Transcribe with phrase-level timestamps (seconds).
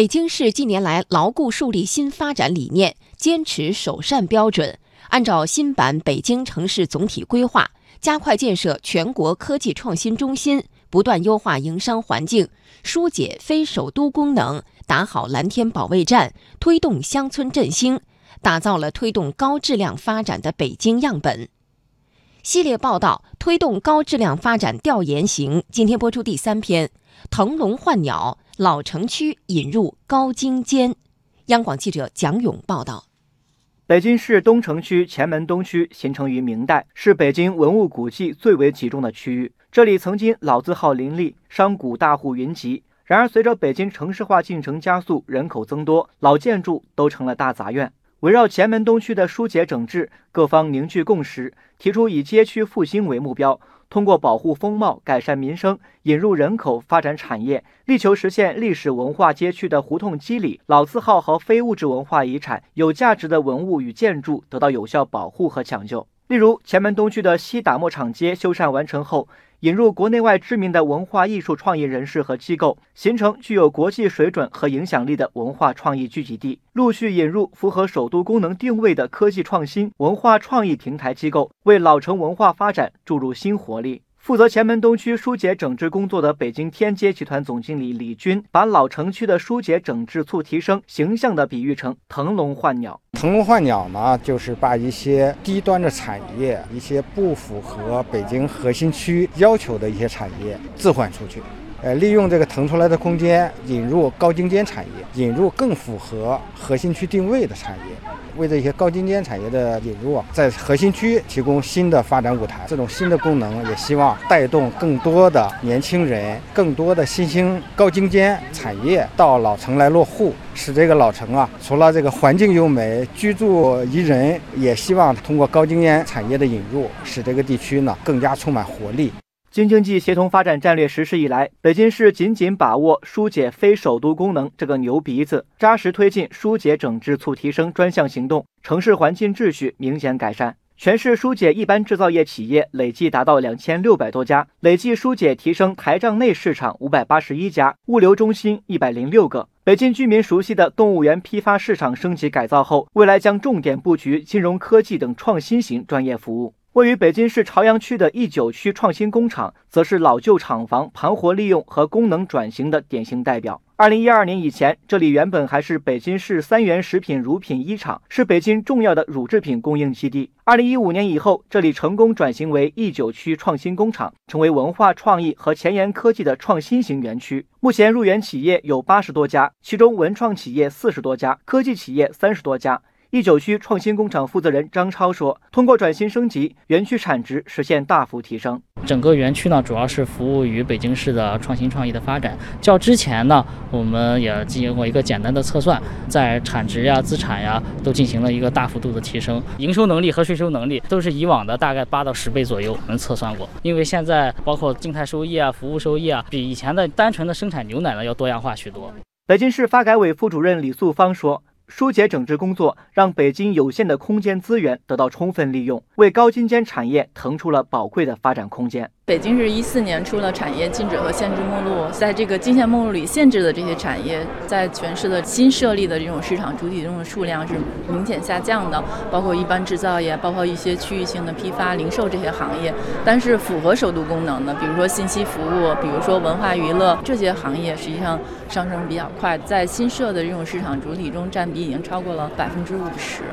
[0.00, 4.78] 北京市近年来牢固树立新发展理念，坚持首善标准，
[5.10, 7.70] 按照新版北京城市总体规划，
[8.00, 12.48] 加快建设全国科技创新中心，不断优化营商环境，
[12.82, 18.00] 疏解非首都功能，打好蓝天保卫战，推动乡村振兴，
[18.40, 21.50] 打造了推动高质量发展的北京样本。
[22.42, 26.90] 系列报道《推动高质量发展调研行》今天播出第三篇：
[27.30, 28.38] 腾笼换鸟。
[28.62, 30.94] 老城区引入高精尖。
[31.46, 33.04] 央广记者蒋勇报道：
[33.86, 39.50] 北京市东城区前门东区形成于明代，是北京文物古迹最为集中的区域。
[39.72, 42.82] 这里曾经老字号林立，商贾大户云集。
[43.04, 47.90] 然而，随着北京城市化进程加速，人口增多，老建筑都成了大杂院。
[48.20, 53.58] 围绕前门东区的疏解整治，各方凝聚共识，提出以街区复兴为目标。
[53.88, 66.06] 通过保护风貌、改善民生、引入人口、发展产业，力求实现历史文化街区的胡同肌理、老字号和非物质文化遗产、有价值的文物与建筑得到有效保护和抢救。
[66.30, 69.26] 例如，前门东区的西打磨厂街修缮完成后。
[69.62, 76.60] 引入国内外知名的文化艺术创意人士和机构，形成具有国际水准和影响力的文化创意聚集地。
[76.72, 84.00] 陆续引入符合首都功能定位的科技创新文化创意平台机构，为老城文化发展注入新活力。
[84.16, 93.00] 负责前门东区疏解整治工作的北京天街集团总经理李军，把老城区的疏解整治促提升形象地比喻成腾笼换鸟。
[93.20, 101.42] 腾笼换鸟呢，就是把一些低端的产业、一些不符合北京核心区要求的一些产业置换出去。
[101.82, 107.94] 呃，利用这个腾出来的空间，引入高精尖产业，引入更符合核心区定位的产业，
[108.36, 112.66] 为这些高精尖产业的引入，在核心区提供新的发展舞台。
[112.68, 129.10] 这种新的功能，也希望带动更多的年轻人、更多的新兴高精尖产业到老城来落户，使这个老城啊，除了这个环境优美、居住宜人，也希望通过高精尖产业的引入，使这个地区呢更加充满活力。
[129.50, 140.54] 京津冀协同发展战略实施以来，北京市紧紧把握疏解非首都功能这个牛鼻子，扎实推进疏解整治促提升专项行动，城市环境秩序明显改善。
[140.76, 149.48] 全市疏解一般制造业企业累计达到两千六百多家，累计疏解提升台账内市场五百八十一家，物流中心一百零六个。
[149.64, 156.54] 北京居民熟悉的动物园批发市场升级改造后，未来将重点布局金融科技等创新型专业服务。
[156.74, 163.60] 位于北京市朝阳区的 E 九区创新工厂，则是老旧厂房盘活利用和功能转型的典型代表。
[163.74, 170.30] 二零一二年以前，这里原本还是北京市三元食品乳品一厂，是北京重要的乳制品供应基地。
[170.44, 177.44] 二零一五年以后，这里成功转型为 E 九区创新工厂，成为文化创意和前沿科技的创新型园区。
[177.58, 182.80] 目前入园企业有八十多家，其中文创企业四十多家，科技企业三十多家。
[183.12, 188.62] 一九区创新工厂负责人张超说：“通过转型升级，园区产值实现大幅提升。
[188.86, 192.38] 整个园区呢，主要是服务于北京市的创新创意的发展。
[192.60, 199.42] 较之前呢，我们也进行过一个简单的测算，在产值呀、资产呀，都进行了一个大幅度的提升。
[199.58, 202.78] 营收能力和税收能力都是以往的大概八到十倍左右。
[202.80, 208.94] 我们测算过，因为现在包括静态收益啊、服务收益啊，比以前的单纯的生产牛奶呢要多样化许多。”
[209.26, 211.42] 北京市发改委副主任李素芳说。
[211.70, 218.90] 疏解整治工作让北京有限的空间资源得到充分利用，为高精尖产业腾出了宝贵的发展空间。
[219.10, 227.54] 北京是一四年出了产业禁止和限制目录，在这个禁限目录里限制的这些产业，在全市的新设立的这种市场主体中的数量是
[227.88, 232.72] 明显下降的，包括一般制造业，包括一些区域性的批发、零售这些行业。
[233.04, 238.16] 但是符合首都功能的，比如说信息服务，比如说文化娱乐这些行业，实际上
[238.48, 243.24] 上升比较快，在新设的这种市场主体中占比已经超过了百分之五十。